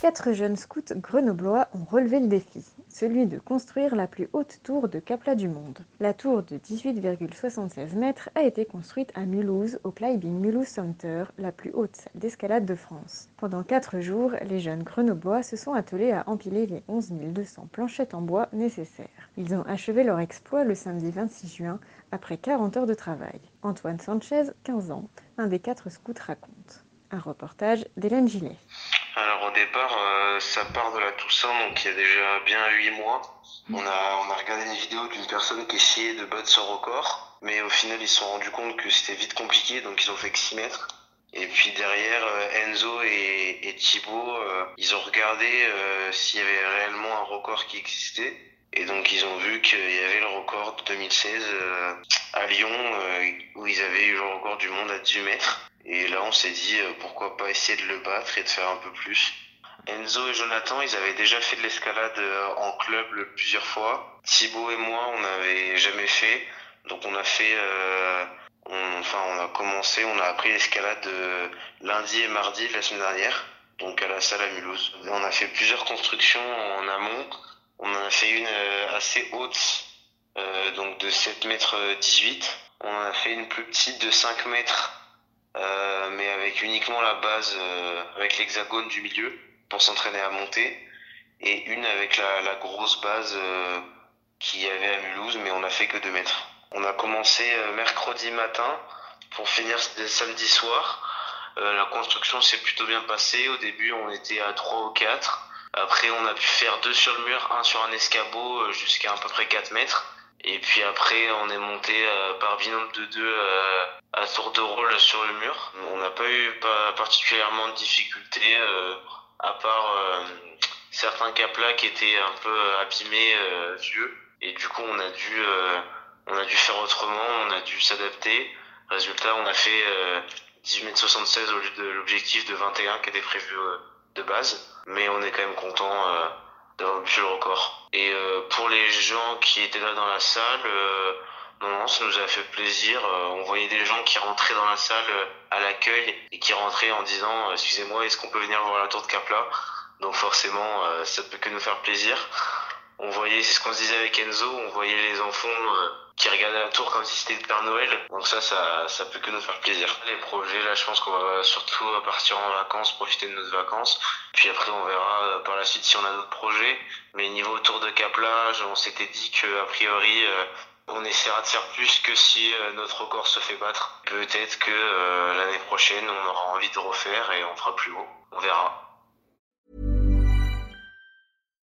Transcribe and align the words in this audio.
Quatre 0.00 0.32
jeunes 0.32 0.56
scouts 0.56 0.94
grenoblois 0.96 1.68
ont 1.74 1.84
relevé 1.84 2.20
le 2.20 2.26
défi, 2.26 2.64
celui 2.88 3.26
de 3.26 3.38
construire 3.38 3.94
la 3.94 4.06
plus 4.06 4.30
haute 4.32 4.58
tour 4.62 4.88
de 4.88 4.98
Capla 4.98 5.34
du 5.34 5.46
monde. 5.46 5.80
La 6.00 6.14
tour 6.14 6.42
de 6.42 6.56
18,76 6.56 7.94
mètres 7.96 8.30
a 8.34 8.44
été 8.44 8.64
construite 8.64 9.12
à 9.14 9.26
Mulhouse, 9.26 9.78
au 9.84 9.90
Climbing 9.90 10.40
Mulhouse 10.40 10.68
Center, 10.68 11.24
la 11.36 11.52
plus 11.52 11.70
haute 11.74 11.96
salle 11.96 12.12
d'escalade 12.14 12.64
de 12.64 12.74
France. 12.74 13.28
Pendant 13.36 13.62
quatre 13.62 14.00
jours, 14.00 14.32
les 14.48 14.58
jeunes 14.58 14.84
grenoblois 14.84 15.42
se 15.42 15.56
sont 15.56 15.74
attelés 15.74 16.12
à 16.12 16.24
empiler 16.30 16.66
les 16.66 16.82
11 16.88 17.10
200 17.10 17.68
planchettes 17.70 18.14
en 18.14 18.22
bois 18.22 18.48
nécessaires. 18.54 19.06
Ils 19.36 19.54
ont 19.54 19.64
achevé 19.64 20.02
leur 20.02 20.20
exploit 20.20 20.64
le 20.64 20.74
samedi 20.74 21.10
26 21.10 21.56
juin, 21.56 21.78
après 22.10 22.38
40 22.38 22.78
heures 22.78 22.86
de 22.86 22.94
travail. 22.94 23.38
Antoine 23.62 24.00
Sanchez, 24.00 24.44
15 24.64 24.92
ans, 24.92 25.10
un 25.36 25.46
des 25.46 25.58
quatre 25.58 25.90
scouts 25.90 26.14
raconte. 26.26 26.86
Un 27.10 27.18
reportage 27.18 27.84
d'Hélène 27.98 28.28
Gillet. 28.28 28.56
Alors 29.22 29.44
au 29.44 29.50
départ, 29.50 29.98
euh, 29.98 30.40
ça 30.40 30.64
part 30.64 30.92
de 30.92 30.98
la 30.98 31.12
Toussaint, 31.12 31.52
donc 31.66 31.84
il 31.84 31.88
y 31.88 31.90
a 31.90 31.94
déjà 31.94 32.40
bien 32.46 32.70
8 32.70 32.90
mois. 32.92 33.20
On 33.70 33.86
a, 33.86 34.20
on 34.24 34.30
a 34.30 34.34
regardé 34.34 34.64
une 34.64 34.76
vidéo 34.76 35.06
d'une 35.08 35.26
personne 35.26 35.66
qui 35.66 35.76
essayait 35.76 36.14
de 36.14 36.24
battre 36.24 36.48
son 36.48 36.64
record, 36.66 37.38
mais 37.42 37.60
au 37.60 37.68
final 37.68 37.98
ils 38.00 38.08
se 38.08 38.20
sont 38.20 38.30
rendus 38.30 38.50
compte 38.50 38.76
que 38.76 38.88
c'était 38.88 39.14
vite 39.20 39.34
compliqué, 39.34 39.82
donc 39.82 40.02
ils 40.02 40.10
ont 40.10 40.16
fait 40.16 40.30
que 40.30 40.38
6 40.38 40.56
mètres. 40.56 40.88
Et 41.34 41.46
puis 41.46 41.70
derrière, 41.72 42.24
euh, 42.24 42.64
Enzo 42.64 43.02
et, 43.02 43.60
et 43.62 43.76
Thibaut, 43.76 44.36
euh, 44.36 44.64
ils 44.78 44.94
ont 44.94 45.00
regardé 45.00 45.46
euh, 45.46 46.12
s'il 46.12 46.40
y 46.40 46.42
avait 46.42 46.66
réellement 46.78 47.12
un 47.18 47.24
record 47.24 47.66
qui 47.66 47.76
existait. 47.76 48.34
Et 48.72 48.84
donc 48.84 49.12
ils 49.12 49.24
ont 49.24 49.36
vu 49.36 49.60
qu'il 49.60 49.78
y 49.78 49.98
avait 49.98 50.20
le 50.20 50.38
record 50.38 50.76
de 50.76 50.94
2016 50.94 51.44
euh, 51.44 51.94
à 52.32 52.46
Lyon, 52.46 52.70
où 53.56 53.66
ils 53.66 53.80
avaient 53.82 54.06
eu 54.06 54.14
le 54.14 54.22
record 54.22 54.56
du 54.58 54.68
monde 54.68 54.90
à 54.90 54.98
18 54.98 55.22
mètres. 55.22 55.69
Et 55.84 56.08
là, 56.08 56.22
on 56.22 56.32
s'est 56.32 56.50
dit 56.50 56.78
euh, 56.80 56.92
pourquoi 57.00 57.36
pas 57.36 57.48
essayer 57.48 57.80
de 57.80 57.88
le 57.88 57.98
battre 57.98 58.36
et 58.38 58.42
de 58.42 58.48
faire 58.48 58.68
un 58.68 58.76
peu 58.76 58.92
plus. 58.92 59.32
Enzo 59.86 60.28
et 60.28 60.34
Jonathan, 60.34 60.82
ils 60.82 60.94
avaient 60.94 61.14
déjà 61.14 61.40
fait 61.40 61.56
de 61.56 61.62
l'escalade 61.62 62.18
euh, 62.18 62.54
en 62.56 62.72
club 62.72 63.06
plusieurs 63.34 63.64
fois. 63.64 64.20
Thibaut 64.24 64.70
et 64.70 64.76
moi, 64.76 65.08
on 65.14 65.20
n'avait 65.20 65.76
jamais 65.78 66.06
fait. 66.06 66.46
Donc 66.88 67.00
on 67.04 67.14
a 67.14 67.24
fait, 67.24 67.54
euh, 67.54 68.24
enfin 69.00 69.18
on 69.28 69.44
a 69.44 69.48
commencé, 69.48 70.04
on 70.04 70.18
a 70.18 70.24
appris 70.24 70.50
l'escalade 70.50 71.08
lundi 71.82 72.22
et 72.22 72.28
mardi 72.28 72.66
de 72.68 72.72
la 72.72 72.82
semaine 72.82 73.02
dernière, 73.02 73.46
donc 73.78 74.00
à 74.02 74.08
la 74.08 74.20
salle 74.20 74.40
à 74.40 74.50
Mulhouse. 74.52 74.92
On 75.04 75.22
a 75.22 75.30
fait 75.30 75.48
plusieurs 75.48 75.84
constructions 75.84 76.40
en 76.78 76.88
amont. 76.88 77.30
On 77.78 77.88
en 77.88 78.06
a 78.06 78.10
fait 78.10 78.30
une 78.30 78.48
assez 78.94 79.28
haute, 79.32 79.84
donc 80.76 80.98
de 80.98 81.10
7 81.10 81.44
mètres 81.44 81.76
18. 82.00 82.58
On 82.80 82.88
en 82.88 83.02
a 83.02 83.12
fait 83.12 83.32
une 83.32 83.48
plus 83.48 83.64
petite 83.64 84.04
de 84.04 84.10
5 84.10 84.46
mètres 84.46 84.99
euh, 85.56 86.10
mais 86.10 86.28
avec 86.30 86.62
uniquement 86.62 87.00
la 87.00 87.14
base, 87.14 87.56
euh, 87.58 88.04
avec 88.16 88.38
l'hexagone 88.38 88.86
du 88.88 89.02
milieu 89.02 89.36
pour 89.68 89.82
s'entraîner 89.82 90.20
à 90.20 90.30
monter, 90.30 90.88
et 91.40 91.64
une 91.64 91.84
avec 91.84 92.16
la, 92.18 92.54
grosse 92.56 93.00
base 93.00 93.34
euh, 93.36 93.80
qu'il 94.38 94.60
y 94.60 94.70
avait 94.70 94.94
à 94.94 95.00
Mulhouse, 95.00 95.38
mais 95.38 95.50
on 95.50 95.62
a 95.64 95.70
fait 95.70 95.88
que 95.88 95.96
2 95.96 96.10
mètres. 96.10 96.48
On 96.72 96.84
a 96.84 96.92
commencé 96.92 97.44
mercredi 97.74 98.30
matin 98.30 98.78
pour 99.30 99.48
finir 99.48 99.76
samedi 99.80 100.46
soir. 100.46 101.02
La 101.56 101.84
construction 101.86 102.40
s'est 102.40 102.58
plutôt 102.58 102.86
bien 102.86 103.00
passée. 103.02 103.48
Au 103.48 103.56
début, 103.56 103.92
on 103.92 104.08
était 104.10 104.40
à 104.40 104.52
3 104.52 104.86
ou 104.86 104.90
4. 104.90 105.50
Après, 105.72 106.10
on 106.10 106.26
a 106.26 106.34
pu 106.34 106.46
faire 106.46 106.78
deux 106.80 106.92
sur 106.92 107.12
le 107.18 107.24
mur, 107.24 107.50
un 107.58 107.64
sur 107.64 107.82
un 107.82 107.90
escabeau 107.90 108.70
jusqu'à 108.72 109.12
à 109.12 109.16
peu 109.16 109.28
près 109.30 109.48
4 109.48 109.72
mètres. 109.72 110.14
Et 110.44 110.58
puis 110.58 110.82
après, 110.82 111.30
on 111.32 111.50
est 111.50 111.58
monté 111.58 111.92
euh, 112.06 112.34
par 112.34 112.56
binôme 112.56 112.90
de 112.92 113.04
deux 113.06 113.34
euh, 113.34 113.84
à 114.14 114.26
tour 114.26 114.52
de 114.52 114.60
rôle 114.60 114.98
sur 114.98 115.22
le 115.26 115.34
mur. 115.34 115.72
On 115.92 115.98
n'a 115.98 116.10
pas 116.10 116.28
eu 116.28 116.60
particulièrement 116.96 117.68
de 117.68 117.74
difficultés, 117.74 118.56
euh, 118.56 118.94
à 119.38 119.52
part 119.54 119.96
certains 120.90 121.32
caplas 121.32 121.74
qui 121.74 121.86
étaient 121.86 122.18
un 122.18 122.38
peu 122.42 122.56
abîmés, 122.80 123.36
vieux. 123.78 124.16
Et 124.42 124.52
du 124.52 124.68
coup, 124.68 124.82
on 124.82 124.98
a 124.98 125.10
dû, 125.10 125.42
on 126.26 126.36
a 126.36 126.44
dû 126.44 126.56
faire 126.56 126.78
autrement, 126.78 127.28
on 127.46 127.50
a 127.52 127.60
dû 127.60 127.80
s'adapter. 127.80 128.50
Résultat, 128.88 129.34
on 129.36 129.46
a 129.46 129.54
fait 129.54 129.82
euh, 129.86 130.20
18 130.64 130.84
mètres 130.86 130.98
76 130.98 131.52
au 131.52 131.58
lieu 131.58 131.70
de 131.76 131.84
l'objectif 131.90 132.46
de 132.46 132.54
21 132.54 132.98
qui 132.98 133.10
était 133.10 133.20
prévu 133.20 133.54
de 134.14 134.22
base. 134.22 134.82
Mais 134.86 135.08
on 135.08 135.22
est 135.22 135.30
quand 135.30 135.46
même 135.46 135.54
content 135.54 136.04
le 136.80 137.26
record. 137.26 137.88
Et 137.92 138.10
euh, 138.12 138.42
pour 138.50 138.68
les 138.68 138.90
gens 138.90 139.36
qui 139.40 139.62
étaient 139.62 139.80
là 139.80 139.94
dans 139.94 140.06
la 140.06 140.20
salle, 140.20 140.60
euh, 140.64 141.12
non, 141.62 141.68
non, 141.68 141.86
ça 141.86 142.04
nous 142.04 142.18
a 142.18 142.26
fait 142.26 142.42
plaisir. 142.52 143.00
Euh, 143.04 143.28
on 143.38 143.44
voyait 143.44 143.68
des 143.68 143.84
gens 143.84 144.02
qui 144.04 144.18
rentraient 144.18 144.54
dans 144.54 144.64
la 144.64 144.76
salle 144.76 145.04
à 145.50 145.60
l'accueil 145.60 146.14
et 146.32 146.38
qui 146.38 146.52
rentraient 146.52 146.92
en 146.92 147.02
disant 147.02 147.52
Excusez-moi, 147.52 148.06
est-ce 148.06 148.16
qu'on 148.16 148.28
peut 148.28 148.40
venir 148.40 148.62
voir 148.62 148.80
la 148.80 148.88
tour 148.88 149.02
de 149.02 149.06
Capla? 149.06 149.46
Donc 150.00 150.14
forcément, 150.14 151.04
ça 151.04 151.22
peut 151.24 151.36
que 151.36 151.50
nous 151.50 151.60
faire 151.60 151.76
plaisir. 151.82 152.16
On 153.02 153.08
voyait, 153.08 153.42
c'est 153.42 153.54
ce 153.54 153.60
qu'on 153.60 153.72
se 153.72 153.78
disait 153.78 153.96
avec 153.96 154.18
Enzo, 154.18 154.46
on 154.46 154.68
voyait 154.72 154.94
les 154.94 155.20
enfants 155.22 155.48
euh, 155.48 155.88
qui 156.16 156.28
regardaient 156.28 156.64
la 156.64 156.68
tour 156.68 156.90
comme 156.90 157.02
si 157.02 157.18
c'était 157.18 157.40
le 157.40 157.46
Père 157.48 157.62
Noël. 157.62 157.88
Donc 158.10 158.26
ça, 158.26 158.42
ça, 158.42 158.86
ça 158.88 159.06
peut 159.06 159.20
que 159.20 159.30
nous 159.30 159.40
faire 159.40 159.58
plaisir. 159.60 159.88
Les 160.06 160.16
projets, 160.16 160.62
là, 160.64 160.74
je 160.74 160.84
pense 160.84 161.00
qu'on 161.00 161.10
va 161.10 161.42
surtout 161.42 161.88
euh, 161.88 162.00
partir 162.02 162.36
en 162.36 162.50
vacances, 162.50 162.92
profiter 162.92 163.26
de 163.26 163.32
notre 163.32 163.56
vacances. 163.56 163.98
Puis 164.34 164.50
après, 164.50 164.70
on 164.70 164.84
verra 164.84 165.24
euh, 165.24 165.38
par 165.44 165.56
la 165.56 165.64
suite 165.64 165.82
si 165.82 165.96
on 165.96 166.04
a 166.04 166.12
d'autres 166.12 166.28
projets. 166.28 166.78
Mais 167.14 167.26
niveau 167.30 167.58
tour 167.60 167.80
de 167.80 167.88
Capla, 167.88 168.52
on 168.70 168.74
s'était 168.74 169.06
dit 169.06 169.30
que 169.30 169.60
a 169.62 169.64
priori, 169.64 170.24
on 170.88 171.02
essaiera 171.02 171.40
de 171.40 171.46
faire 171.46 171.66
plus 171.68 172.00
que 172.00 172.14
si 172.14 172.52
notre 172.74 173.00
record 173.00 173.26
se 173.26 173.40
fait 173.40 173.56
battre. 173.56 174.02
Peut-être 174.04 174.58
que 174.58 175.36
l'année 175.38 175.58
prochaine, 175.66 176.04
on 176.08 176.28
aura 176.28 176.44
envie 176.52 176.70
de 176.70 176.78
refaire 176.78 177.32
et 177.32 177.44
on 177.44 177.56
fera 177.56 177.74
plus 177.74 177.92
haut. 177.92 178.08
On 178.32 178.40
verra. 178.40 178.89